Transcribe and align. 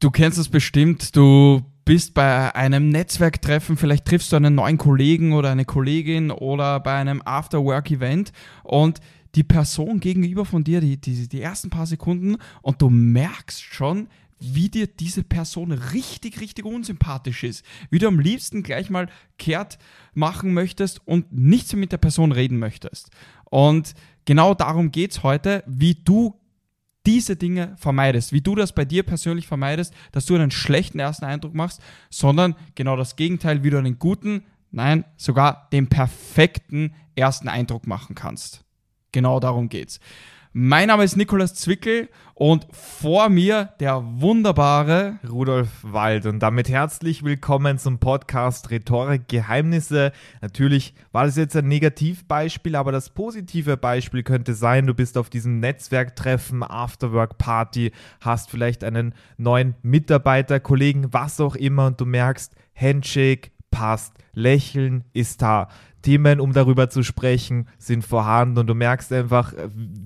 Du 0.00 0.12
kennst 0.12 0.38
es 0.38 0.48
bestimmt, 0.48 1.16
du 1.16 1.60
bist 1.84 2.14
bei 2.14 2.54
einem 2.54 2.88
Netzwerktreffen, 2.88 3.76
vielleicht 3.76 4.04
triffst 4.04 4.30
du 4.30 4.36
einen 4.36 4.54
neuen 4.54 4.78
Kollegen 4.78 5.32
oder 5.32 5.50
eine 5.50 5.64
Kollegin 5.64 6.30
oder 6.30 6.78
bei 6.78 6.94
einem 6.94 7.20
After-Work-Event 7.24 8.30
und 8.62 9.00
die 9.34 9.42
Person 9.42 9.98
gegenüber 9.98 10.44
von 10.44 10.62
dir, 10.62 10.80
die, 10.80 11.00
die, 11.00 11.28
die 11.28 11.42
ersten 11.42 11.68
paar 11.68 11.86
Sekunden 11.86 12.36
und 12.62 12.80
du 12.80 12.90
merkst 12.90 13.60
schon, 13.60 14.06
wie 14.38 14.68
dir 14.68 14.86
diese 14.86 15.24
Person 15.24 15.72
richtig, 15.72 16.40
richtig 16.40 16.64
unsympathisch 16.64 17.42
ist. 17.42 17.64
Wie 17.90 17.98
du 17.98 18.06
am 18.06 18.20
liebsten 18.20 18.62
gleich 18.62 18.90
mal 18.90 19.08
kehrt 19.36 19.78
machen 20.14 20.54
möchtest 20.54 21.04
und 21.08 21.32
nichts 21.32 21.72
mehr 21.72 21.80
mit 21.80 21.90
der 21.90 21.98
Person 21.98 22.30
reden 22.30 22.60
möchtest. 22.60 23.10
Und 23.46 23.94
genau 24.26 24.54
darum 24.54 24.92
geht 24.92 25.10
es 25.10 25.22
heute, 25.24 25.64
wie 25.66 25.96
du 25.96 26.38
diese 27.08 27.36
Dinge 27.36 27.74
vermeidest, 27.78 28.34
wie 28.34 28.42
du 28.42 28.54
das 28.54 28.74
bei 28.74 28.84
dir 28.84 29.02
persönlich 29.02 29.48
vermeidest, 29.48 29.94
dass 30.12 30.26
du 30.26 30.34
einen 30.34 30.50
schlechten 30.50 30.98
ersten 30.98 31.24
Eindruck 31.24 31.54
machst, 31.54 31.80
sondern 32.10 32.54
genau 32.74 32.96
das 32.96 33.16
Gegenteil, 33.16 33.64
wie 33.64 33.70
du 33.70 33.78
einen 33.78 33.98
guten, 33.98 34.44
nein, 34.72 35.06
sogar 35.16 35.68
den 35.72 35.86
perfekten 35.86 36.94
ersten 37.16 37.48
Eindruck 37.48 37.86
machen 37.86 38.14
kannst. 38.14 38.62
Genau 39.10 39.40
darum 39.40 39.70
geht's. 39.70 40.00
Mein 40.54 40.88
Name 40.88 41.04
ist 41.04 41.14
Nikolas 41.14 41.54
Zwickel 41.54 42.08
und 42.32 42.66
vor 42.72 43.28
mir 43.28 43.74
der 43.80 44.02
wunderbare 44.02 45.18
Rudolf 45.28 45.68
Wald. 45.82 46.24
Und 46.24 46.38
damit 46.38 46.70
herzlich 46.70 47.22
willkommen 47.22 47.76
zum 47.76 47.98
Podcast 47.98 48.70
Rhetorik 48.70 49.28
Geheimnisse. 49.28 50.10
Natürlich 50.40 50.94
war 51.12 51.26
das 51.26 51.36
jetzt 51.36 51.54
ein 51.54 51.68
Negativbeispiel, 51.68 52.76
aber 52.76 52.92
das 52.92 53.10
positive 53.10 53.76
Beispiel 53.76 54.22
könnte 54.22 54.54
sein, 54.54 54.86
du 54.86 54.94
bist 54.94 55.18
auf 55.18 55.28
diesem 55.28 55.60
Netzwerktreffen, 55.60 56.62
Afterwork 56.62 57.36
Party, 57.36 57.92
hast 58.22 58.50
vielleicht 58.50 58.84
einen 58.84 59.14
neuen 59.36 59.74
Mitarbeiter, 59.82 60.60
Kollegen, 60.60 61.12
was 61.12 61.40
auch 61.40 61.56
immer 61.56 61.88
und 61.88 62.00
du 62.00 62.06
merkst, 62.06 62.54
Handshake 62.74 63.50
passt, 63.70 64.14
Lächeln 64.32 65.04
ist 65.12 65.42
da. 65.42 65.68
Themen, 66.02 66.40
um 66.40 66.52
darüber 66.52 66.88
zu 66.90 67.02
sprechen, 67.02 67.68
sind 67.76 68.04
vorhanden 68.04 68.58
und 68.58 68.66
du 68.68 68.74
merkst 68.74 69.12
einfach, 69.12 69.52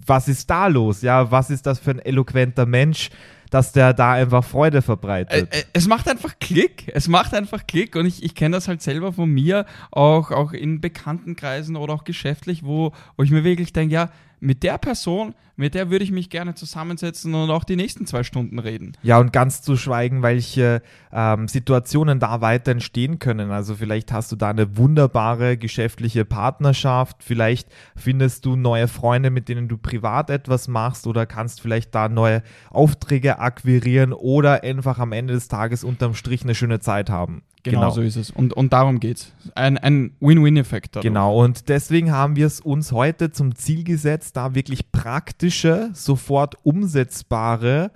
was 0.07 0.27
ist 0.27 0.49
da 0.49 0.67
los? 0.67 1.03
Ja, 1.03 1.31
was 1.31 1.51
ist 1.51 1.67
das 1.67 1.79
für 1.79 1.91
ein 1.91 1.99
eloquenter 1.99 2.67
Mensch? 2.67 3.11
dass 3.53 3.73
der 3.73 3.93
da 3.93 4.13
einfach 4.13 4.43
Freude 4.43 4.81
verbreitet. 4.81 5.55
Äh, 5.55 5.59
äh, 5.59 5.65
es 5.75 5.87
macht 5.87 6.09
einfach 6.09 6.39
Klick. 6.41 6.91
Es 6.95 7.07
macht 7.07 7.35
einfach 7.35 7.67
Klick 7.67 7.97
und 7.97 8.07
ich, 8.07 8.23
ich 8.23 8.35
kenne 8.35 8.57
das 8.57 8.67
halt 8.67 8.81
selber 8.81 9.13
von 9.13 9.29
mir, 9.29 9.67
auch, 9.91 10.31
auch 10.31 10.55
in 10.55 10.81
Bekanntenkreisen 10.81 11.77
oder 11.77 11.93
auch 11.93 12.05
geschäftlich, 12.05 12.65
wo, 12.65 12.93
wo 13.19 13.23
ich 13.23 13.31
mir 13.31 13.45
wirklich 13.45 13.75
denke, 13.75 13.95
ja, 13.95 14.11
mit 14.43 14.65
der 14.65 14.77
Person, 14.77 15.35
mit 15.55 15.75
der 15.75 15.89
würde 15.91 16.05
ich 16.05 16.11
mich 16.11 16.29
gerne 16.29 16.55
zusammensetzen 16.55 17.33
und 17.33 17.51
auch 17.51 17.63
die 17.63 17.77
nächsten 17.77 18.07
zwei 18.07 18.25
Stunden 18.25 18.59
reden. 18.59 18.97
Ja, 19.03 19.19
und 19.19 19.33
ganz 19.33 19.63
zu 19.63 19.77
schweigen, 19.77 20.23
welche 20.23 20.83
ähm, 21.13 21.47
Situationen 21.47 22.19
da 22.19 22.41
weiter 22.41 22.73
entstehen 22.73 23.21
können. 23.21 23.53
Also 23.53 23.77
vielleicht 23.77 24.11
hast 24.11 24.33
du 24.33 24.37
da 24.37 24.51
eine 24.51 24.77
wunderbare 24.77 25.57
geschäftliche 25.57 26.25
Partnerschaft, 26.25 27.23
vielleicht 27.23 27.69
findest 27.95 28.45
du 28.45 28.57
neue 28.57 28.89
Freunde, 28.89 29.31
mit 29.31 29.49
denen 29.49 29.69
du 29.69 29.79
privat 29.79 30.29
etwas 30.29 30.67
machst 30.67 31.07
oder 31.07 31.25
kannst 31.25 31.61
vielleicht 31.61 31.95
da 31.95 32.09
neue 32.09 32.43
Aufträge 32.71 33.39
akquirieren 33.39 34.13
oder 34.13 34.65
einfach 34.65 34.99
am 34.99 35.13
Ende 35.13 35.35
des 35.35 35.47
Tages 35.47 35.85
unterm 35.85 36.15
Strich 36.15 36.43
eine 36.43 36.57
schöne 36.57 36.81
Zeit 36.81 37.11
haben. 37.11 37.43
Genau, 37.65 37.81
genau, 37.81 37.91
so 37.91 38.03
ist 38.03 38.17
es. 38.17 38.31
Und, 38.31 38.53
und 38.55 38.73
darum 38.73 38.99
geht 38.99 39.19
es. 39.19 39.33
Ein, 39.55 39.79
ein 39.79 40.17
Win-Win-Effekt. 40.21 41.01
Genau, 41.01 41.43
und 41.43 41.69
deswegen 41.69 42.11
haben 42.11 42.35
wir 42.35 42.47
es 42.47 42.61
uns 42.61 42.91
heute 42.91 43.31
zum 43.31 43.55
Ziel 43.55 43.85
gesetzt, 43.85 44.37
da 44.37 44.55
wirklich 44.55 44.91
praktische, 44.91 45.91
sofort 45.93 46.57
umsetzbare 46.65 47.93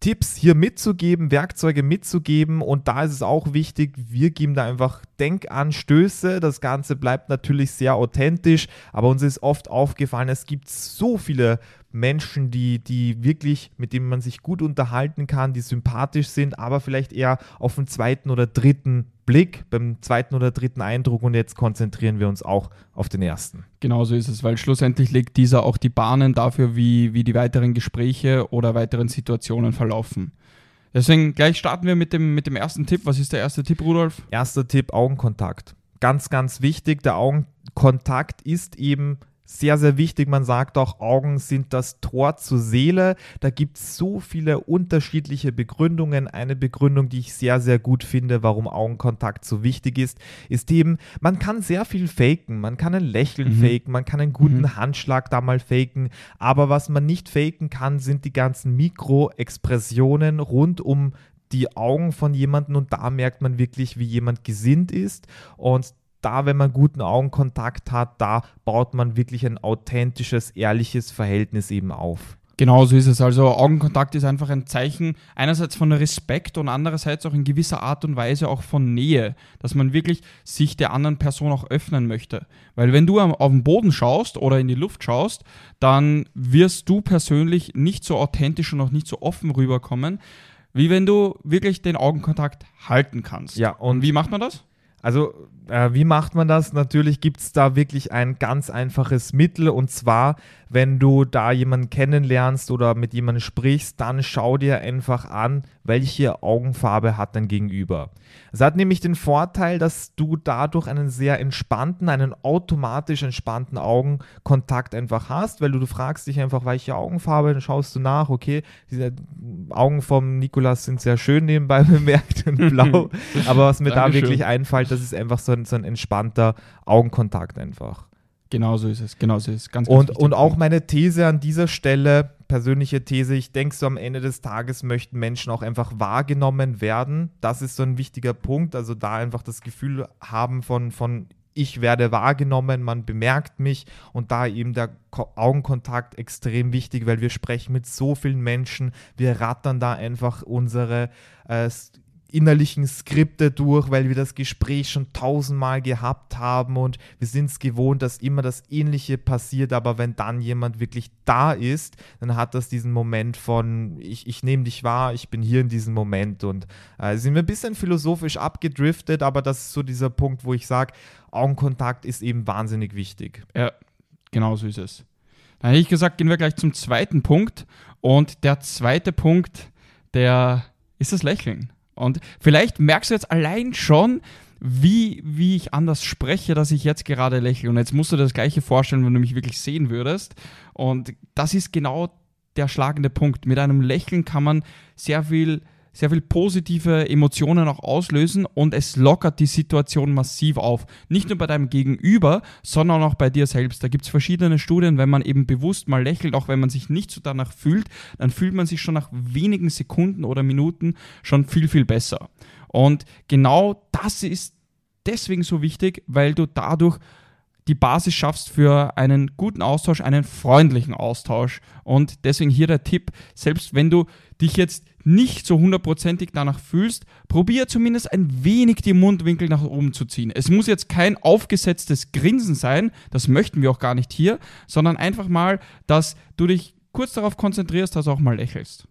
Tipps 0.00 0.36
hier 0.36 0.54
mitzugeben, 0.54 1.32
Werkzeuge 1.32 1.82
mitzugeben. 1.82 2.62
Und 2.62 2.86
da 2.86 3.02
ist 3.02 3.12
es 3.12 3.22
auch 3.22 3.52
wichtig, 3.52 3.94
wir 3.96 4.30
geben 4.30 4.54
da 4.54 4.64
einfach 4.64 5.02
Denkanstöße. 5.18 6.38
Das 6.40 6.60
Ganze 6.60 6.94
bleibt 6.94 7.28
natürlich 7.28 7.72
sehr 7.72 7.94
authentisch, 7.96 8.68
aber 8.92 9.08
uns 9.08 9.22
ist 9.22 9.42
oft 9.42 9.68
aufgefallen, 9.68 10.28
es 10.28 10.46
gibt 10.46 10.68
so 10.68 11.18
viele 11.18 11.58
Menschen, 11.98 12.50
die, 12.50 12.78
die 12.78 13.22
wirklich, 13.22 13.70
mit 13.76 13.92
denen 13.92 14.08
man 14.08 14.20
sich 14.20 14.42
gut 14.42 14.62
unterhalten 14.62 15.26
kann, 15.26 15.52
die 15.52 15.60
sympathisch 15.60 16.28
sind, 16.28 16.58
aber 16.58 16.80
vielleicht 16.80 17.12
eher 17.12 17.38
auf 17.58 17.74
den 17.74 17.86
zweiten 17.86 18.30
oder 18.30 18.46
dritten 18.46 19.06
Blick, 19.26 19.64
beim 19.68 20.00
zweiten 20.00 20.34
oder 20.34 20.50
dritten 20.50 20.80
Eindruck 20.80 21.22
und 21.22 21.34
jetzt 21.34 21.54
konzentrieren 21.54 22.18
wir 22.18 22.28
uns 22.28 22.42
auch 22.42 22.70
auf 22.94 23.08
den 23.08 23.20
ersten. 23.20 23.64
Genau 23.80 24.04
so 24.04 24.14
ist 24.14 24.28
es, 24.28 24.42
weil 24.42 24.56
schlussendlich 24.56 25.10
legt 25.10 25.36
dieser 25.36 25.64
auch 25.64 25.76
die 25.76 25.90
Bahnen 25.90 26.32
dafür, 26.32 26.76
wie, 26.76 27.12
wie 27.12 27.24
die 27.24 27.34
weiteren 27.34 27.74
Gespräche 27.74 28.50
oder 28.52 28.74
weiteren 28.74 29.08
Situationen 29.08 29.72
verlaufen. 29.72 30.32
Deswegen 30.94 31.34
gleich 31.34 31.58
starten 31.58 31.86
wir 31.86 31.94
mit 31.94 32.12
dem, 32.12 32.34
mit 32.34 32.46
dem 32.46 32.56
ersten 32.56 32.86
Tipp. 32.86 33.02
Was 33.04 33.18
ist 33.18 33.32
der 33.32 33.40
erste 33.40 33.62
Tipp, 33.62 33.82
Rudolf? 33.82 34.22
Erster 34.30 34.66
Tipp, 34.66 34.94
Augenkontakt. 34.94 35.74
Ganz, 36.00 36.30
ganz 36.30 36.62
wichtig. 36.62 37.02
Der 37.02 37.16
Augenkontakt 37.16 38.42
ist 38.42 38.76
eben 38.76 39.18
sehr, 39.50 39.78
sehr 39.78 39.96
wichtig. 39.96 40.28
Man 40.28 40.44
sagt 40.44 40.76
auch, 40.76 41.00
Augen 41.00 41.38
sind 41.38 41.72
das 41.72 42.00
Tor 42.00 42.36
zur 42.36 42.58
Seele. 42.58 43.16
Da 43.40 43.48
gibt 43.48 43.78
es 43.78 43.96
so 43.96 44.20
viele 44.20 44.60
unterschiedliche 44.60 45.52
Begründungen. 45.52 46.28
Eine 46.28 46.54
Begründung, 46.54 47.08
die 47.08 47.20
ich 47.20 47.32
sehr, 47.32 47.58
sehr 47.58 47.78
gut 47.78 48.04
finde, 48.04 48.42
warum 48.42 48.68
Augenkontakt 48.68 49.46
so 49.46 49.62
wichtig 49.62 49.96
ist, 49.96 50.18
ist 50.50 50.70
eben, 50.70 50.98
man 51.20 51.38
kann 51.38 51.62
sehr 51.62 51.86
viel 51.86 52.08
faken. 52.08 52.60
Man 52.60 52.76
kann 52.76 52.94
ein 52.94 53.04
Lächeln 53.04 53.56
mhm. 53.56 53.62
faken, 53.62 53.90
man 53.90 54.04
kann 54.04 54.20
einen 54.20 54.34
guten 54.34 54.58
mhm. 54.58 54.76
Handschlag 54.76 55.30
da 55.30 55.40
mal 55.40 55.60
faken. 55.60 56.10
Aber 56.38 56.68
was 56.68 56.90
man 56.90 57.06
nicht 57.06 57.30
faken 57.30 57.70
kann, 57.70 58.00
sind 58.00 58.26
die 58.26 58.34
ganzen 58.34 58.76
Mikroexpressionen 58.76 60.40
rund 60.40 60.82
um 60.82 61.14
die 61.52 61.74
Augen 61.74 62.12
von 62.12 62.34
jemandem 62.34 62.76
und 62.76 62.92
da 62.92 63.08
merkt 63.08 63.40
man 63.40 63.56
wirklich, 63.56 63.98
wie 63.98 64.04
jemand 64.04 64.44
gesinnt 64.44 64.92
ist 64.92 65.26
und 65.56 65.94
da, 66.20 66.46
wenn 66.46 66.56
man 66.56 66.72
guten 66.72 67.00
Augenkontakt 67.00 67.92
hat, 67.92 68.20
da 68.20 68.42
baut 68.64 68.94
man 68.94 69.16
wirklich 69.16 69.46
ein 69.46 69.58
authentisches, 69.58 70.50
ehrliches 70.50 71.10
Verhältnis 71.10 71.70
eben 71.70 71.92
auf. 71.92 72.38
Genau 72.58 72.84
so 72.86 72.96
ist 72.96 73.06
es. 73.06 73.20
Also 73.20 73.46
Augenkontakt 73.46 74.16
ist 74.16 74.24
einfach 74.24 74.50
ein 74.50 74.66
Zeichen 74.66 75.14
einerseits 75.36 75.76
von 75.76 75.92
Respekt 75.92 76.58
und 76.58 76.68
andererseits 76.68 77.24
auch 77.24 77.32
in 77.32 77.44
gewisser 77.44 77.84
Art 77.84 78.04
und 78.04 78.16
Weise 78.16 78.48
auch 78.48 78.62
von 78.62 78.94
Nähe, 78.94 79.36
dass 79.60 79.76
man 79.76 79.92
wirklich 79.92 80.22
sich 80.42 80.76
der 80.76 80.92
anderen 80.92 81.18
Person 81.18 81.52
auch 81.52 81.70
öffnen 81.70 82.08
möchte. 82.08 82.46
Weil 82.74 82.92
wenn 82.92 83.06
du 83.06 83.20
auf 83.20 83.52
den 83.52 83.62
Boden 83.62 83.92
schaust 83.92 84.38
oder 84.38 84.58
in 84.58 84.66
die 84.66 84.74
Luft 84.74 85.04
schaust, 85.04 85.44
dann 85.78 86.28
wirst 86.34 86.88
du 86.88 87.00
persönlich 87.00 87.74
nicht 87.74 88.02
so 88.02 88.16
authentisch 88.16 88.72
und 88.72 88.80
auch 88.80 88.90
nicht 88.90 89.06
so 89.06 89.22
offen 89.22 89.52
rüberkommen, 89.52 90.18
wie 90.72 90.90
wenn 90.90 91.06
du 91.06 91.38
wirklich 91.44 91.80
den 91.80 91.94
Augenkontakt 91.96 92.66
halten 92.88 93.22
kannst. 93.22 93.56
Ja, 93.56 93.70
und 93.70 94.02
wie 94.02 94.12
macht 94.12 94.32
man 94.32 94.40
das? 94.40 94.64
Also, 95.00 95.32
äh, 95.68 95.90
wie 95.92 96.04
macht 96.04 96.34
man 96.34 96.48
das? 96.48 96.72
Natürlich 96.72 97.20
gibt 97.20 97.40
es 97.40 97.52
da 97.52 97.76
wirklich 97.76 98.12
ein 98.12 98.38
ganz 98.38 98.70
einfaches 98.70 99.32
Mittel 99.32 99.68
und 99.68 99.90
zwar, 99.90 100.36
wenn 100.68 100.98
du 100.98 101.24
da 101.24 101.52
jemanden 101.52 101.90
kennenlernst 101.90 102.70
oder 102.70 102.94
mit 102.94 103.14
jemandem 103.14 103.40
sprichst, 103.40 104.00
dann 104.00 104.22
schau 104.22 104.56
dir 104.56 104.80
einfach 104.80 105.24
an, 105.24 105.62
welche 105.88 106.42
Augenfarbe 106.42 107.16
hat 107.16 107.34
dein 107.34 107.48
Gegenüber. 107.48 108.10
Es 108.52 108.60
hat 108.60 108.76
nämlich 108.76 109.00
den 109.00 109.14
Vorteil, 109.14 109.78
dass 109.78 110.14
du 110.14 110.36
dadurch 110.36 110.86
einen 110.86 111.08
sehr 111.08 111.40
entspannten, 111.40 112.08
einen 112.08 112.34
automatisch 112.42 113.22
entspannten 113.22 113.78
Augenkontakt 113.78 114.94
einfach 114.94 115.28
hast, 115.28 115.60
weil 115.60 115.72
du, 115.72 115.78
du 115.78 115.86
fragst 115.86 116.26
dich 116.26 116.38
einfach, 116.40 116.64
welche 116.64 116.94
Augenfarbe, 116.94 117.52
dann 117.52 117.62
schaust 117.62 117.96
du 117.96 118.00
nach, 118.00 118.28
okay, 118.28 118.62
diese 118.90 119.12
Augen 119.70 120.02
vom 120.02 120.38
Nikolas 120.38 120.84
sind 120.84 121.00
sehr 121.00 121.16
schön 121.16 121.46
nebenbei 121.46 121.82
bemerkt 121.84 122.46
und 122.46 122.56
blau, 122.68 123.08
aber 123.46 123.66
was 123.66 123.80
mir 123.80 123.90
da 123.90 124.12
wirklich 124.12 124.44
einfällt, 124.44 124.90
das 124.90 125.00
ist 125.00 125.14
einfach 125.14 125.38
so 125.38 125.52
ein, 125.52 125.64
so 125.64 125.76
ein 125.76 125.84
entspannter 125.84 126.54
Augenkontakt 126.84 127.58
einfach. 127.58 128.07
Genau 128.50 128.76
so 128.76 128.88
ist 128.88 129.00
es, 129.00 129.18
genau 129.18 129.38
so 129.38 129.50
ist 129.50 129.62
es. 129.62 129.70
Ganz, 129.70 129.88
ganz 129.88 129.98
und, 129.98 130.16
und 130.16 130.32
auch 130.32 130.56
meine 130.56 130.86
These 130.86 131.26
an 131.26 131.40
dieser 131.40 131.68
Stelle, 131.68 132.30
persönliche 132.48 133.04
These, 133.04 133.34
ich 133.34 133.52
denke 133.52 133.76
so 133.76 133.86
am 133.86 133.96
Ende 133.96 134.20
des 134.20 134.40
Tages 134.40 134.82
möchten 134.82 135.18
Menschen 135.18 135.50
auch 135.52 135.62
einfach 135.62 135.92
wahrgenommen 135.96 136.80
werden. 136.80 137.30
Das 137.40 137.60
ist 137.60 137.76
so 137.76 137.82
ein 137.82 137.98
wichtiger 137.98 138.32
Punkt. 138.32 138.74
Also 138.74 138.94
da 138.94 139.16
einfach 139.16 139.42
das 139.42 139.60
Gefühl 139.60 140.08
haben 140.20 140.62
von, 140.62 140.90
von 140.90 141.26
ich 141.58 141.80
werde 141.80 142.12
wahrgenommen, 142.12 142.82
man 142.82 143.04
bemerkt 143.04 143.58
mich 143.58 143.86
und 144.12 144.30
da 144.30 144.46
eben 144.46 144.74
der 144.74 144.96
Augenkontakt 145.10 146.16
extrem 146.16 146.72
wichtig, 146.72 147.04
weil 147.04 147.20
wir 147.20 147.30
sprechen 147.30 147.72
mit 147.72 147.84
so 147.84 148.14
vielen 148.14 148.40
Menschen, 148.40 148.92
wir 149.16 149.40
rattern 149.40 149.80
da 149.80 149.92
einfach 149.92 150.42
unsere 150.42 151.10
äh, 151.48 151.68
innerlichen 152.30 152.86
Skripte 152.86 153.50
durch, 153.50 153.90
weil 153.90 154.08
wir 154.08 154.14
das 154.14 154.34
Gespräch 154.34 154.90
schon 154.90 155.12
tausendmal 155.12 155.80
gehabt 155.80 156.36
haben 156.36 156.76
und 156.76 156.98
wir 157.18 157.26
sind 157.26 157.46
es 157.46 157.58
gewohnt, 157.58 158.02
dass 158.02 158.18
immer 158.18 158.42
das 158.42 158.62
Ähnliche 158.68 159.16
passiert, 159.16 159.72
aber 159.72 159.96
wenn 159.96 160.14
dann 160.14 160.40
jemand 160.40 160.78
wirklich 160.78 161.10
da 161.24 161.52
ist, 161.52 161.96
dann 162.20 162.36
hat 162.36 162.54
das 162.54 162.68
diesen 162.68 162.92
Moment 162.92 163.36
von, 163.36 163.96
ich, 164.00 164.26
ich 164.26 164.42
nehme 164.42 164.64
dich 164.64 164.84
wahr, 164.84 165.14
ich 165.14 165.30
bin 165.30 165.40
hier 165.40 165.62
in 165.62 165.68
diesem 165.68 165.94
Moment 165.94 166.44
und 166.44 166.66
äh, 166.98 167.16
sind 167.16 167.34
wir 167.34 167.42
ein 167.42 167.46
bisschen 167.46 167.74
philosophisch 167.74 168.36
abgedriftet, 168.36 169.22
aber 169.22 169.40
das 169.40 169.58
ist 169.58 169.72
so 169.72 169.82
dieser 169.82 170.10
Punkt, 170.10 170.44
wo 170.44 170.52
ich 170.52 170.66
sage, 170.66 170.92
Augenkontakt 171.30 172.04
ist 172.04 172.22
eben 172.22 172.46
wahnsinnig 172.46 172.94
wichtig. 172.94 173.42
Ja, 173.56 173.72
genau 174.30 174.54
so 174.56 174.66
ist 174.66 174.78
es. 174.78 175.04
Dann 175.60 175.70
hätte 175.70 175.80
ich 175.80 175.88
gesagt, 175.88 176.18
gehen 176.18 176.28
wir 176.28 176.36
gleich 176.36 176.56
zum 176.56 176.74
zweiten 176.74 177.22
Punkt 177.22 177.66
und 178.02 178.44
der 178.44 178.60
zweite 178.60 179.12
Punkt, 179.12 179.70
der 180.12 180.64
ist 180.98 181.12
das 181.12 181.22
Lächeln. 181.22 181.72
Und 181.98 182.20
vielleicht 182.40 182.78
merkst 182.78 183.10
du 183.10 183.14
jetzt 183.14 183.30
allein 183.30 183.74
schon, 183.74 184.20
wie, 184.60 185.22
wie 185.24 185.56
ich 185.56 185.72
anders 185.72 186.02
spreche, 186.02 186.54
dass 186.54 186.72
ich 186.72 186.84
jetzt 186.84 187.04
gerade 187.04 187.38
lächle. 187.38 187.70
Und 187.70 187.76
jetzt 187.76 187.92
musst 187.92 188.12
du 188.12 188.16
dir 188.16 188.24
das 188.24 188.34
gleiche 188.34 188.60
vorstellen, 188.60 189.04
wenn 189.04 189.14
du 189.14 189.20
mich 189.20 189.34
wirklich 189.34 189.60
sehen 189.60 189.90
würdest. 189.90 190.34
Und 190.72 191.14
das 191.34 191.54
ist 191.54 191.72
genau 191.72 192.12
der 192.56 192.68
schlagende 192.68 193.10
Punkt. 193.10 193.46
Mit 193.46 193.58
einem 193.58 193.80
Lächeln 193.80 194.24
kann 194.24 194.42
man 194.42 194.64
sehr 194.96 195.24
viel 195.24 195.62
sehr 195.98 196.10
viel 196.10 196.20
positive 196.20 197.10
Emotionen 197.10 197.66
auch 197.66 197.80
auslösen 197.80 198.46
und 198.46 198.72
es 198.72 198.94
lockert 198.94 199.40
die 199.40 199.46
Situation 199.46 200.14
massiv 200.14 200.56
auf. 200.56 200.86
Nicht 201.08 201.28
nur 201.28 201.36
bei 201.36 201.48
deinem 201.48 201.70
Gegenüber, 201.70 202.42
sondern 202.62 203.02
auch 203.02 203.14
bei 203.14 203.30
dir 203.30 203.48
selbst. 203.48 203.82
Da 203.82 203.88
gibt 203.88 204.04
es 204.04 204.08
verschiedene 204.08 204.60
Studien, 204.60 204.96
wenn 204.96 205.08
man 205.08 205.22
eben 205.22 205.44
bewusst 205.44 205.88
mal 205.88 206.04
lächelt, 206.04 206.36
auch 206.36 206.46
wenn 206.46 206.60
man 206.60 206.70
sich 206.70 206.88
nicht 206.88 207.10
so 207.10 207.20
danach 207.20 207.52
fühlt, 207.52 207.88
dann 208.16 208.30
fühlt 208.30 208.54
man 208.54 208.66
sich 208.66 208.80
schon 208.80 208.94
nach 208.94 209.08
wenigen 209.10 209.70
Sekunden 209.70 210.22
oder 210.22 210.44
Minuten 210.44 210.94
schon 211.24 211.46
viel, 211.46 211.66
viel 211.66 211.84
besser. 211.84 212.30
Und 212.68 213.04
genau 213.26 213.82
das 213.90 214.22
ist 214.22 214.54
deswegen 215.04 215.42
so 215.42 215.62
wichtig, 215.62 216.04
weil 216.06 216.32
du 216.32 216.46
dadurch 216.46 217.00
die 217.68 217.74
Basis 217.74 218.14
schaffst 218.14 218.48
für 218.48 218.96
einen 218.96 219.32
guten 219.36 219.62
Austausch, 219.62 220.00
einen 220.00 220.24
freundlichen 220.24 220.94
Austausch. 220.94 221.60
Und 221.84 222.24
deswegen 222.24 222.50
hier 222.50 222.66
der 222.66 222.82
Tipp, 222.82 223.12
selbst 223.34 223.74
wenn 223.74 223.90
du 223.90 224.06
dich 224.40 224.56
jetzt 224.56 224.84
nicht 225.04 225.46
so 225.46 225.58
hundertprozentig 225.58 226.30
danach 226.32 226.58
fühlst, 226.58 227.04
probier 227.28 227.68
zumindest 227.68 228.12
ein 228.12 228.44
wenig 228.44 228.76
die 228.76 228.92
Mundwinkel 228.92 229.48
nach 229.48 229.62
oben 229.62 229.92
zu 229.92 230.04
ziehen. 230.04 230.30
Es 230.34 230.50
muss 230.50 230.66
jetzt 230.66 230.88
kein 230.88 231.16
aufgesetztes 231.16 232.12
Grinsen 232.12 232.54
sein, 232.54 232.90
das 233.10 233.28
möchten 233.28 233.62
wir 233.62 233.70
auch 233.70 233.78
gar 233.78 233.94
nicht 233.94 234.12
hier, 234.12 234.38
sondern 234.66 234.96
einfach 234.96 235.28
mal, 235.28 235.60
dass 235.86 236.16
du 236.36 236.46
dich 236.46 236.74
kurz 236.92 237.12
darauf 237.12 237.36
konzentrierst, 237.36 237.96
dass 237.96 238.06
du 238.06 238.10
auch 238.10 238.18
mal 238.18 238.36
lächelst. 238.36 238.88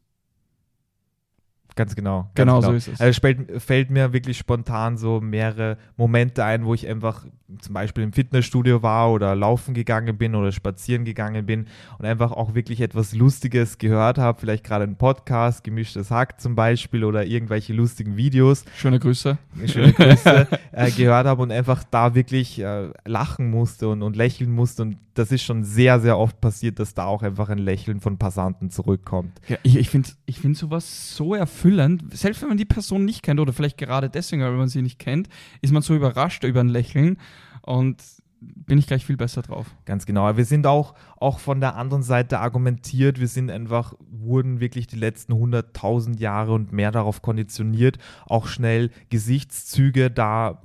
Ganz 1.77 1.95
genau. 1.95 2.31
Ganz 2.33 2.33
genau, 2.33 2.59
genau, 2.59 2.71
so 2.71 2.75
ist 2.75 2.87
es. 2.87 2.99
Also 2.99 3.21
fällt, 3.21 3.61
fällt 3.61 3.91
mir 3.91 4.11
wirklich 4.11 4.37
spontan 4.37 4.97
so 4.97 5.21
mehrere 5.21 5.77
Momente 5.95 6.43
ein, 6.43 6.65
wo 6.65 6.73
ich 6.73 6.87
einfach 6.87 7.23
zum 7.59 7.73
Beispiel 7.75 8.03
im 8.03 8.13
Fitnessstudio 8.13 8.81
war 8.81 9.11
oder 9.11 9.35
laufen 9.35 9.75
gegangen 9.75 10.17
bin 10.17 10.33
oder 10.33 10.51
spazieren 10.51 11.05
gegangen 11.05 11.45
bin 11.45 11.67
und 11.99 12.05
einfach 12.05 12.31
auch 12.31 12.55
wirklich 12.55 12.81
etwas 12.81 13.13
Lustiges 13.13 13.77
gehört 13.77 14.17
habe, 14.17 14.39
vielleicht 14.39 14.63
gerade 14.63 14.83
einen 14.83 14.97
Podcast, 14.97 15.63
gemischtes 15.63 16.09
Hack 16.09 16.41
zum 16.41 16.55
Beispiel 16.55 17.03
oder 17.03 17.25
irgendwelche 17.25 17.73
lustigen 17.73 18.17
Videos. 18.17 18.65
Schöne 18.75 18.99
Grüße. 18.99 19.37
Schöne 19.65 19.93
Grüße 19.93 20.47
äh, 20.71 20.91
gehört 20.91 21.27
habe 21.27 21.43
und 21.43 21.51
einfach 21.51 21.83
da 21.83 22.15
wirklich 22.15 22.59
äh, 22.59 22.89
lachen 23.05 23.51
musste 23.51 23.87
und, 23.87 24.01
und 24.01 24.15
lächeln 24.15 24.51
musste 24.51 24.81
und 24.81 24.97
das 25.13 25.31
ist 25.31 25.43
schon 25.43 25.63
sehr, 25.63 25.99
sehr 25.99 26.17
oft 26.17 26.39
passiert, 26.41 26.79
dass 26.79 26.93
da 26.93 27.05
auch 27.05 27.23
einfach 27.23 27.49
ein 27.49 27.57
Lächeln 27.57 27.99
von 28.01 28.17
Passanten 28.17 28.69
zurückkommt. 28.69 29.41
Ja, 29.47 29.57
ich 29.63 29.77
ich 29.77 29.89
finde 29.89 30.09
ich 30.25 30.39
find 30.39 30.57
sowas 30.57 31.15
so 31.15 31.33
erfüllend. 31.33 31.66
Selbst 32.11 32.41
wenn 32.41 32.49
man 32.49 32.57
die 32.57 32.65
Person 32.65 33.05
nicht 33.05 33.23
kennt 33.23 33.39
oder 33.39 33.53
vielleicht 33.53 33.77
gerade 33.77 34.09
deswegen, 34.09 34.41
weil 34.41 34.51
man 34.51 34.69
sie 34.69 34.81
nicht 34.81 34.99
kennt, 34.99 35.29
ist 35.61 35.73
man 35.73 35.81
so 35.81 35.95
überrascht 35.95 36.43
über 36.43 36.59
ein 36.59 36.69
Lächeln 36.69 37.17
und 37.61 38.01
bin 38.39 38.77
ich 38.77 38.87
gleich 38.87 39.05
viel 39.05 39.17
besser 39.17 39.41
drauf. 39.41 39.75
Ganz 39.85 40.05
genau. 40.05 40.37
Wir 40.37 40.45
sind 40.45 40.67
auch, 40.67 40.93
auch 41.17 41.39
von 41.39 41.59
der 41.59 41.75
anderen 41.75 42.03
Seite 42.03 42.39
argumentiert. 42.39 43.19
Wir 43.19 43.27
sind 43.27 43.49
einfach, 43.49 43.93
wurden 44.11 44.59
wirklich 44.59 44.87
die 44.87 44.95
letzten 44.95 45.33
100.000 45.33 46.19
Jahre 46.19 46.53
und 46.53 46.71
mehr 46.71 46.91
darauf 46.91 47.21
konditioniert, 47.21 47.97
auch 48.25 48.47
schnell 48.47 48.91
Gesichtszüge 49.09 50.11
da 50.11 50.61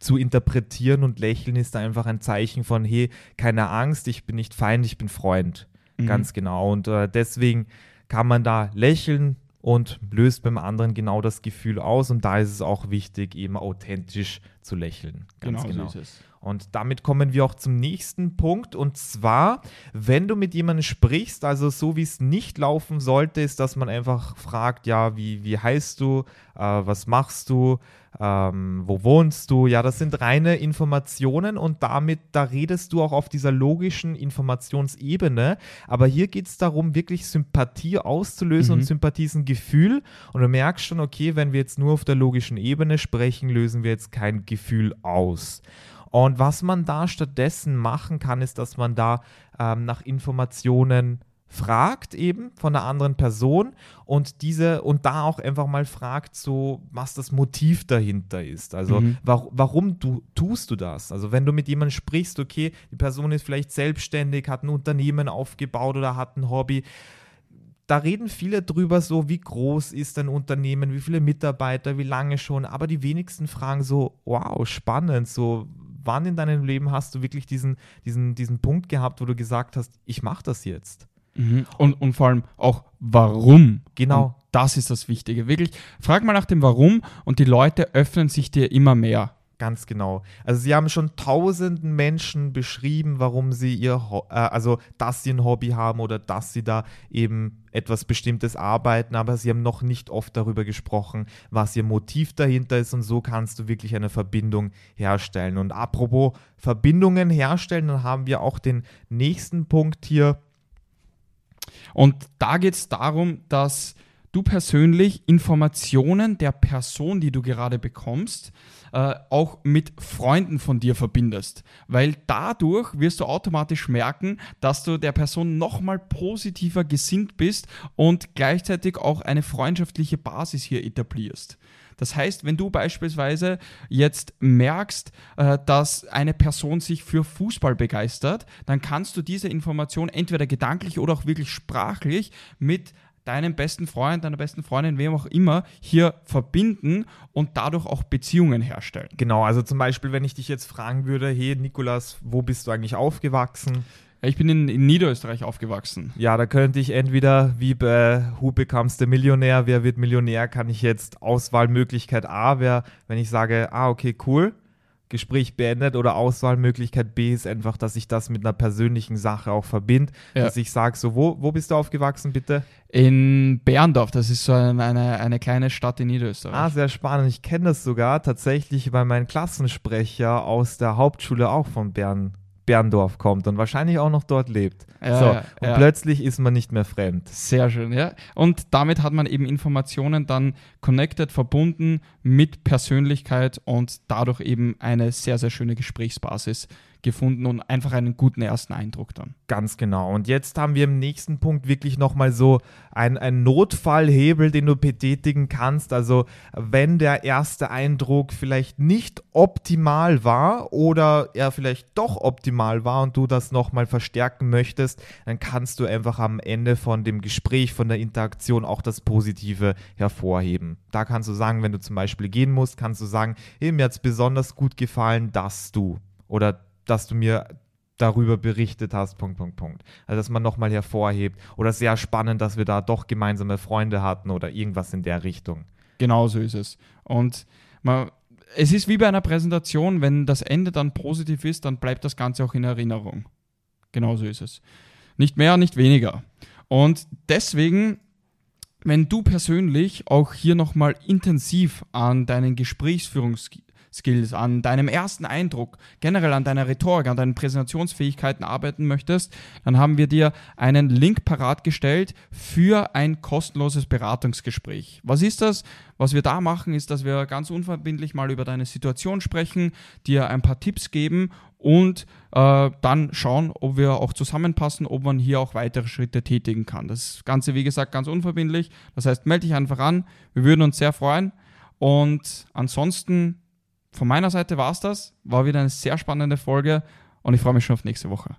zu 0.00 0.16
interpretieren 0.16 1.04
und 1.04 1.20
lächeln 1.20 1.54
ist 1.54 1.76
da 1.76 1.78
einfach 1.78 2.06
ein 2.06 2.20
Zeichen 2.20 2.64
von, 2.64 2.84
hey, 2.84 3.08
keine 3.36 3.68
Angst, 3.68 4.08
ich 4.08 4.24
bin 4.24 4.34
nicht 4.34 4.52
Feind, 4.52 4.84
ich 4.84 4.98
bin 4.98 5.08
Freund. 5.08 5.68
Mhm. 5.96 6.06
Ganz 6.06 6.32
genau. 6.32 6.72
Und 6.72 6.88
äh, 6.88 7.08
deswegen 7.08 7.66
kann 8.08 8.26
man 8.26 8.42
da 8.42 8.70
lächeln 8.74 9.36
und 9.62 10.00
löst 10.10 10.42
beim 10.42 10.58
anderen 10.58 10.92
genau 10.92 11.20
das 11.22 11.40
Gefühl 11.40 11.78
aus. 11.78 12.10
Und 12.10 12.24
da 12.24 12.38
ist 12.38 12.50
es 12.50 12.60
auch 12.60 12.90
wichtig, 12.90 13.34
eben 13.34 13.56
authentisch 13.56 14.40
zu 14.62 14.76
lächeln. 14.76 15.26
Ganz 15.40 15.64
genau. 15.64 15.88
so 15.88 15.98
ist 15.98 16.08
es. 16.08 16.20
Und 16.40 16.74
damit 16.74 17.04
kommen 17.04 17.32
wir 17.32 17.44
auch 17.44 17.54
zum 17.54 17.76
nächsten 17.76 18.36
Punkt. 18.36 18.74
Und 18.74 18.96
zwar, 18.96 19.62
wenn 19.92 20.26
du 20.26 20.34
mit 20.34 20.54
jemandem 20.54 20.82
sprichst, 20.82 21.44
also 21.44 21.70
so 21.70 21.94
wie 21.94 22.02
es 22.02 22.18
nicht 22.20 22.58
laufen 22.58 22.98
sollte, 22.98 23.40
ist, 23.40 23.60
dass 23.60 23.76
man 23.76 23.88
einfach 23.88 24.36
fragt, 24.36 24.88
ja, 24.88 25.16
wie, 25.16 25.44
wie 25.44 25.56
heißt 25.58 26.00
du, 26.00 26.24
äh, 26.56 26.60
was 26.60 27.06
machst 27.06 27.48
du, 27.48 27.78
ähm, 28.18 28.82
wo 28.86 29.04
wohnst 29.04 29.52
du? 29.52 29.68
Ja, 29.68 29.82
das 29.82 29.98
sind 29.98 30.20
reine 30.20 30.56
Informationen 30.56 31.56
und 31.56 31.82
damit, 31.82 32.18
da 32.32 32.42
redest 32.42 32.92
du 32.92 33.02
auch 33.02 33.12
auf 33.12 33.28
dieser 33.28 33.52
logischen 33.52 34.16
Informationsebene. 34.16 35.58
Aber 35.86 36.06
hier 36.06 36.28
geht 36.28 36.48
es 36.48 36.56
darum, 36.58 36.94
wirklich 36.94 37.26
Sympathie 37.26 37.98
auszulösen 37.98 38.74
Mhm. 38.74 38.80
und 38.80 38.86
Sympathie 38.86 39.24
ist 39.24 39.34
ein 39.34 39.44
Gefühl. 39.44 40.02
Und 40.32 40.42
du 40.42 40.48
merkst 40.48 40.84
schon, 40.84 41.00
okay, 41.00 41.36
wenn 41.36 41.52
wir 41.52 41.60
jetzt 41.60 41.78
nur 41.78 41.92
auf 41.92 42.04
der 42.04 42.16
logischen 42.16 42.56
Ebene 42.56 42.98
sprechen, 42.98 43.48
lösen 43.48 43.82
wir 43.82 43.92
jetzt 43.92 44.12
kein 44.12 44.44
Gefühl 44.56 44.94
aus. 45.02 45.62
Und 46.10 46.38
was 46.38 46.62
man 46.62 46.84
da 46.84 47.08
stattdessen 47.08 47.74
machen 47.74 48.18
kann, 48.18 48.42
ist, 48.42 48.58
dass 48.58 48.76
man 48.76 48.94
da 48.94 49.22
ähm, 49.58 49.86
nach 49.86 50.02
Informationen 50.02 51.20
fragt 51.48 52.14
eben 52.14 52.50
von 52.56 52.74
einer 52.74 52.86
anderen 52.86 53.14
Person 53.14 53.74
und 54.06 54.40
diese 54.40 54.80
und 54.82 55.04
da 55.04 55.24
auch 55.24 55.38
einfach 55.38 55.66
mal 55.66 55.84
fragt 55.84 56.34
so 56.34 56.80
was 56.90 57.12
das 57.12 57.30
Motiv 57.30 57.86
dahinter 57.86 58.42
ist 58.42 58.74
also 58.74 59.02
Mhm. 59.02 59.18
wa 59.22 59.46
warum 59.50 59.98
du 59.98 60.22
tust 60.34 60.70
du 60.70 60.76
das 60.76 61.12
also 61.12 61.30
wenn 61.30 61.44
du 61.44 61.52
mit 61.52 61.68
jemandem 61.68 61.90
sprichst 61.90 62.40
okay 62.40 62.72
die 62.90 62.96
Person 62.96 63.32
ist 63.32 63.44
vielleicht 63.44 63.70
selbstständig 63.70 64.48
hat 64.48 64.62
ein 64.62 64.70
Unternehmen 64.70 65.28
aufgebaut 65.28 65.94
oder 65.98 66.16
hat 66.16 66.38
ein 66.38 66.48
Hobby 66.48 66.84
da 67.86 67.98
reden 67.98 68.28
viele 68.28 68.62
drüber 68.62 69.00
so, 69.00 69.28
wie 69.28 69.40
groß 69.40 69.92
ist 69.92 70.18
ein 70.18 70.28
Unternehmen, 70.28 70.92
wie 70.92 71.00
viele 71.00 71.20
Mitarbeiter, 71.20 71.98
wie 71.98 72.04
lange 72.04 72.38
schon, 72.38 72.64
aber 72.64 72.86
die 72.86 73.02
wenigsten 73.02 73.48
fragen 73.48 73.82
so, 73.82 74.18
wow, 74.24 74.66
spannend, 74.66 75.28
so, 75.28 75.66
wann 76.04 76.26
in 76.26 76.36
deinem 76.36 76.64
Leben 76.64 76.90
hast 76.90 77.14
du 77.14 77.22
wirklich 77.22 77.46
diesen, 77.46 77.76
diesen, 78.04 78.34
diesen 78.34 78.60
Punkt 78.60 78.88
gehabt, 78.88 79.20
wo 79.20 79.24
du 79.24 79.34
gesagt 79.34 79.76
hast, 79.76 79.92
ich 80.04 80.22
mache 80.22 80.42
das 80.42 80.64
jetzt? 80.64 81.06
Mhm. 81.34 81.66
Und, 81.78 82.00
und 82.00 82.12
vor 82.12 82.28
allem 82.28 82.44
auch 82.56 82.84
warum. 83.00 83.80
Genau. 83.94 84.24
Und 84.24 84.34
das 84.52 84.76
ist 84.76 84.90
das 84.90 85.08
Wichtige. 85.08 85.48
Wirklich, 85.48 85.70
frag 86.00 86.24
mal 86.24 86.34
nach 86.34 86.44
dem 86.44 86.62
Warum 86.62 87.02
und 87.24 87.38
die 87.38 87.44
Leute 87.44 87.94
öffnen 87.94 88.28
sich 88.28 88.50
dir 88.50 88.70
immer 88.70 88.94
mehr. 88.94 89.34
Ganz 89.62 89.86
genau. 89.86 90.24
Also 90.44 90.60
sie 90.60 90.74
haben 90.74 90.88
schon 90.88 91.14
tausenden 91.14 91.94
Menschen 91.94 92.52
beschrieben, 92.52 93.20
warum 93.20 93.52
sie 93.52 93.76
ihr, 93.76 94.10
Ho 94.10 94.26
äh, 94.28 94.34
also 94.34 94.78
dass 94.98 95.22
sie 95.22 95.32
ein 95.32 95.44
Hobby 95.44 95.68
haben 95.68 96.00
oder 96.00 96.18
dass 96.18 96.52
sie 96.52 96.64
da 96.64 96.82
eben 97.12 97.62
etwas 97.70 98.04
Bestimmtes 98.04 98.56
arbeiten, 98.56 99.14
aber 99.14 99.36
sie 99.36 99.50
haben 99.50 99.62
noch 99.62 99.82
nicht 99.82 100.10
oft 100.10 100.36
darüber 100.36 100.64
gesprochen, 100.64 101.26
was 101.52 101.76
ihr 101.76 101.84
Motiv 101.84 102.32
dahinter 102.32 102.76
ist 102.76 102.92
und 102.92 103.02
so 103.02 103.20
kannst 103.20 103.60
du 103.60 103.68
wirklich 103.68 103.94
eine 103.94 104.08
Verbindung 104.08 104.72
herstellen. 104.96 105.58
Und 105.58 105.70
apropos 105.70 106.32
Verbindungen 106.56 107.30
herstellen, 107.30 107.86
dann 107.86 108.02
haben 108.02 108.26
wir 108.26 108.40
auch 108.40 108.58
den 108.58 108.82
nächsten 109.10 109.66
Punkt 109.66 110.06
hier. 110.06 110.42
Und 111.94 112.16
da 112.40 112.58
geht 112.58 112.74
es 112.74 112.88
darum, 112.88 113.42
dass 113.48 113.94
du 114.32 114.42
persönlich 114.42 115.22
Informationen 115.26 116.38
der 116.38 116.52
Person, 116.52 117.20
die 117.20 117.30
du 117.30 117.42
gerade 117.42 117.78
bekommst, 117.78 118.52
äh, 118.92 119.14
auch 119.30 119.58
mit 119.62 119.92
Freunden 120.00 120.58
von 120.58 120.80
dir 120.80 120.94
verbindest. 120.94 121.62
Weil 121.86 122.16
dadurch 122.26 122.98
wirst 122.98 123.20
du 123.20 123.26
automatisch 123.26 123.88
merken, 123.88 124.38
dass 124.60 124.84
du 124.84 124.98
der 124.98 125.12
Person 125.12 125.58
nochmal 125.58 125.98
positiver 125.98 126.84
gesinnt 126.84 127.36
bist 127.36 127.68
und 127.94 128.34
gleichzeitig 128.34 128.96
auch 128.96 129.20
eine 129.20 129.42
freundschaftliche 129.42 130.18
Basis 130.18 130.62
hier 130.62 130.84
etablierst. 130.84 131.58
Das 131.98 132.16
heißt, 132.16 132.44
wenn 132.44 132.56
du 132.56 132.70
beispielsweise 132.70 133.58
jetzt 133.88 134.34
merkst, 134.40 135.12
äh, 135.36 135.58
dass 135.64 136.04
eine 136.06 136.34
Person 136.34 136.80
sich 136.80 137.04
für 137.04 137.22
Fußball 137.22 137.76
begeistert, 137.76 138.46
dann 138.66 138.80
kannst 138.80 139.16
du 139.16 139.22
diese 139.22 139.48
Information 139.48 140.08
entweder 140.08 140.46
gedanklich 140.46 140.98
oder 140.98 141.12
auch 141.12 141.26
wirklich 141.26 141.50
sprachlich 141.50 142.32
mit 142.58 142.92
deinem 143.24 143.54
besten 143.54 143.86
Freund, 143.86 144.24
deiner 144.24 144.36
besten 144.36 144.62
Freundin, 144.62 144.98
wem 144.98 145.14
auch 145.14 145.26
immer, 145.26 145.64
hier 145.80 146.14
verbinden 146.24 147.06
und 147.32 147.50
dadurch 147.54 147.86
auch 147.86 148.02
Beziehungen 148.02 148.62
herstellen. 148.62 149.08
Genau, 149.16 149.44
also 149.44 149.62
zum 149.62 149.78
Beispiel, 149.78 150.12
wenn 150.12 150.24
ich 150.24 150.34
dich 150.34 150.48
jetzt 150.48 150.64
fragen 150.64 151.04
würde, 151.04 151.28
hey 151.28 151.56
Nikolas, 151.56 152.18
wo 152.20 152.42
bist 152.42 152.66
du 152.66 152.70
eigentlich 152.70 152.96
aufgewachsen? 152.96 153.84
Ich 154.24 154.36
bin 154.36 154.48
in, 154.48 154.68
in 154.68 154.86
Niederösterreich 154.86 155.42
aufgewachsen. 155.42 156.12
Ja, 156.16 156.36
da 156.36 156.46
könnte 156.46 156.78
ich 156.78 156.90
entweder 156.90 157.54
wie 157.58 157.74
bei 157.74 158.24
Who 158.38 158.52
Becomes 158.52 158.96
the 158.96 159.06
Millionär, 159.06 159.66
wer 159.66 159.82
wird 159.82 159.98
Millionär, 159.98 160.46
kann 160.46 160.68
ich 160.68 160.80
jetzt 160.80 161.22
Auswahlmöglichkeit 161.22 162.26
A 162.26 162.60
wäre, 162.60 162.84
wenn 163.08 163.18
ich 163.18 163.28
sage, 163.28 163.72
ah, 163.72 163.88
okay, 163.88 164.14
cool, 164.26 164.54
Gespräch 165.12 165.56
beendet 165.56 165.94
oder 165.94 166.16
Auswahlmöglichkeit 166.16 167.14
B 167.14 167.32
ist 167.32 167.46
einfach, 167.46 167.76
dass 167.76 167.94
ich 167.96 168.08
das 168.08 168.30
mit 168.30 168.44
einer 168.44 168.54
persönlichen 168.54 169.16
Sache 169.16 169.52
auch 169.52 169.64
verbinde. 169.64 170.12
Ja. 170.34 170.44
Dass 170.44 170.56
ich 170.56 170.72
sage, 170.72 170.96
so, 170.96 171.14
wo, 171.14 171.36
wo 171.38 171.52
bist 171.52 171.70
du 171.70 171.76
aufgewachsen, 171.76 172.32
bitte? 172.32 172.64
In 172.88 173.60
Berndorf, 173.64 174.10
das 174.10 174.30
ist 174.30 174.44
so 174.44 174.52
eine, 174.52 174.82
eine, 174.82 175.20
eine 175.20 175.38
kleine 175.38 175.70
Stadt 175.70 176.00
in 176.00 176.08
Niederösterreich. 176.08 176.56
Ah, 176.56 176.70
sehr 176.70 176.88
spannend. 176.88 177.28
Ich 177.28 177.42
kenne 177.42 177.66
das 177.66 177.84
sogar 177.84 178.22
tatsächlich 178.22 178.90
bei 178.90 179.04
meinem 179.04 179.26
Klassensprecher 179.26 180.44
aus 180.44 180.78
der 180.78 180.96
Hauptschule 180.96 181.48
auch 181.50 181.66
von 181.66 181.92
Bern, 181.92 182.34
Berndorf 182.72 183.18
kommt 183.18 183.46
und 183.46 183.58
wahrscheinlich 183.58 183.98
auch 183.98 184.08
noch 184.08 184.24
dort 184.24 184.48
lebt. 184.48 184.86
Ja, 185.02 185.18
so, 185.18 185.24
ja, 185.26 185.44
und 185.60 185.68
ja. 185.68 185.76
plötzlich 185.76 186.24
ist 186.24 186.38
man 186.38 186.54
nicht 186.54 186.72
mehr 186.72 186.86
fremd. 186.86 187.28
Sehr 187.28 187.68
schön, 187.68 187.92
ja. 187.92 188.14
Und 188.34 188.68
damit 188.70 189.02
hat 189.02 189.12
man 189.12 189.26
eben 189.26 189.44
Informationen 189.44 190.24
dann 190.24 190.54
connected, 190.80 191.32
verbunden 191.32 192.00
mit 192.22 192.64
Persönlichkeit 192.64 193.60
und 193.66 194.00
dadurch 194.08 194.40
eben 194.40 194.76
eine 194.78 195.12
sehr, 195.12 195.36
sehr 195.36 195.50
schöne 195.50 195.74
Gesprächsbasis 195.74 196.66
gefunden 197.02 197.46
und 197.46 197.60
einfach 197.60 197.92
einen 197.92 198.16
guten 198.16 198.42
ersten 198.42 198.72
Eindruck 198.72 199.14
dann. 199.14 199.34
Ganz 199.48 199.76
genau. 199.76 200.14
Und 200.14 200.28
jetzt 200.28 200.56
haben 200.58 200.74
wir 200.74 200.84
im 200.84 200.98
nächsten 200.98 201.38
Punkt 201.38 201.68
wirklich 201.68 201.98
nochmal 201.98 202.32
so 202.32 202.60
einen 202.92 203.42
Notfallhebel, 203.42 204.50
den 204.50 204.66
du 204.66 204.76
betätigen 204.76 205.48
kannst. 205.48 205.92
Also 205.92 206.26
wenn 206.56 206.98
der 206.98 207.24
erste 207.24 207.70
Eindruck 207.70 208.32
vielleicht 208.32 208.78
nicht 208.78 209.22
optimal 209.32 210.24
war 210.24 210.72
oder 210.72 211.30
er 211.34 211.50
vielleicht 211.50 211.88
doch 211.96 212.16
optimal 212.16 212.84
war 212.84 213.02
und 213.02 213.16
du 213.16 213.26
das 213.26 213.52
nochmal 213.52 213.86
verstärken 213.86 214.48
möchtest, 214.48 215.02
dann 215.26 215.38
kannst 215.38 215.80
du 215.80 215.86
einfach 215.86 216.18
am 216.18 216.38
Ende 216.38 216.76
von 216.76 217.04
dem 217.04 217.20
Gespräch, 217.20 217.72
von 217.72 217.88
der 217.88 217.98
Interaktion 217.98 218.64
auch 218.64 218.82
das 218.82 219.00
Positive 219.00 219.74
hervorheben. 219.96 220.78
Da 220.92 221.04
kannst 221.04 221.28
du 221.28 221.32
sagen, 221.32 221.62
wenn 221.62 221.72
du 221.72 221.80
zum 221.80 221.96
Beispiel 221.96 222.28
gehen 222.28 222.52
musst, 222.52 222.76
kannst 222.76 223.00
du 223.00 223.06
sagen, 223.06 223.36
hey, 223.60 223.72
mir 223.72 223.84
hat 223.84 223.92
es 223.92 223.98
besonders 223.98 224.54
gut 224.54 224.76
gefallen, 224.76 225.32
dass 225.32 225.72
du 225.72 225.98
oder 226.28 226.60
dass 226.84 227.06
du 227.06 227.14
mir 227.14 227.46
darüber 227.96 228.36
berichtet 228.36 228.94
hast, 228.94 229.16
Punkt, 229.18 229.38
Punkt, 229.38 229.56
Punkt. 229.56 229.82
Also, 230.06 230.18
dass 230.18 230.28
man 230.28 230.42
nochmal 230.42 230.70
hervorhebt. 230.70 231.40
Oder 231.56 231.72
sehr 231.72 231.96
spannend, 231.96 232.40
dass 232.40 232.56
wir 232.56 232.64
da 232.64 232.80
doch 232.80 233.06
gemeinsame 233.06 233.58
Freunde 233.58 234.02
hatten 234.02 234.30
oder 234.30 234.50
irgendwas 234.50 234.92
in 234.92 235.02
der 235.02 235.24
Richtung. 235.24 235.64
Genau 235.98 236.26
so 236.26 236.40
ist 236.40 236.54
es. 236.54 236.78
Und 237.04 237.46
man, 237.82 238.10
es 238.56 238.72
ist 238.72 238.88
wie 238.88 238.98
bei 238.98 239.06
einer 239.06 239.20
Präsentation, 239.20 240.00
wenn 240.00 240.26
das 240.26 240.42
Ende 240.42 240.72
dann 240.72 240.94
positiv 240.94 241.44
ist, 241.44 241.64
dann 241.64 241.78
bleibt 241.78 242.04
das 242.04 242.16
Ganze 242.16 242.44
auch 242.44 242.54
in 242.54 242.64
Erinnerung. 242.64 243.28
Genau 243.92 244.16
so 244.16 244.24
ist 244.24 244.40
es. 244.40 244.62
Nicht 245.16 245.36
mehr, 245.36 245.56
nicht 245.56 245.76
weniger. 245.76 246.22
Und 246.68 247.06
deswegen, 247.28 248.00
wenn 248.82 249.08
du 249.08 249.22
persönlich 249.22 250.08
auch 250.08 250.32
hier 250.32 250.54
nochmal 250.54 250.96
intensiv 251.06 251.84
an 251.92 252.26
deinen 252.26 252.56
Gesprächsführungsskills, 253.92 254.32
an 254.32 254.62
deinem 254.62 254.88
ersten 254.88 255.24
Eindruck, 255.24 255.78
generell 256.00 256.32
an 256.32 256.44
deiner 256.44 256.66
Rhetorik, 256.66 257.06
an 257.06 257.16
deinen 257.16 257.34
Präsentationsfähigkeiten 257.34 258.44
arbeiten 258.44 258.86
möchtest, 258.86 259.34
dann 259.64 259.76
haben 259.76 259.98
wir 259.98 260.06
dir 260.06 260.32
einen 260.56 260.88
Link 260.88 261.24
parat 261.24 261.64
gestellt 261.64 262.14
für 262.30 262.94
ein 262.94 263.20
kostenloses 263.20 263.86
Beratungsgespräch. 263.86 265.00
Was 265.04 265.22
ist 265.22 265.42
das? 265.42 265.64
Was 265.98 266.14
wir 266.14 266.22
da 266.22 266.40
machen, 266.40 266.74
ist, 266.74 266.90
dass 266.90 267.04
wir 267.04 267.26
ganz 267.26 267.50
unverbindlich 267.50 268.14
mal 268.14 268.30
über 268.30 268.44
deine 268.44 268.66
Situation 268.66 269.20
sprechen, 269.20 269.72
dir 270.06 270.28
ein 270.28 270.42
paar 270.42 270.58
Tipps 270.58 270.90
geben 270.90 271.30
und 271.58 272.06
äh, 272.32 272.70
dann 272.80 273.10
schauen, 273.12 273.52
ob 273.54 273.76
wir 273.76 273.92
auch 273.92 274.12
zusammenpassen, 274.12 274.86
ob 274.86 275.04
man 275.04 275.20
hier 275.20 275.38
auch 275.38 275.54
weitere 275.54 275.86
Schritte 275.86 276.22
tätigen 276.22 276.66
kann. 276.66 276.88
Das 276.88 277.22
Ganze, 277.24 277.54
wie 277.54 277.62
gesagt, 277.62 277.92
ganz 277.92 278.08
unverbindlich. 278.08 278.70
Das 278.96 279.06
heißt, 279.06 279.26
melde 279.26 279.46
dich 279.46 279.54
einfach 279.54 279.78
an. 279.78 280.04
Wir 280.34 280.42
würden 280.42 280.62
uns 280.62 280.78
sehr 280.78 280.92
freuen. 280.92 281.30
Und 281.78 282.46
ansonsten, 282.52 283.42
von 283.92 284.08
meiner 284.08 284.30
Seite 284.30 284.56
war 284.56 284.70
es 284.70 284.80
das. 284.80 285.14
War 285.24 285.44
wieder 285.44 285.60
eine 285.60 285.68
sehr 285.68 285.98
spannende 285.98 286.36
Folge 286.36 286.82
und 287.22 287.34
ich 287.34 287.40
freue 287.40 287.54
mich 287.54 287.64
schon 287.64 287.74
auf 287.74 287.84
nächste 287.84 288.10
Woche. 288.10 288.36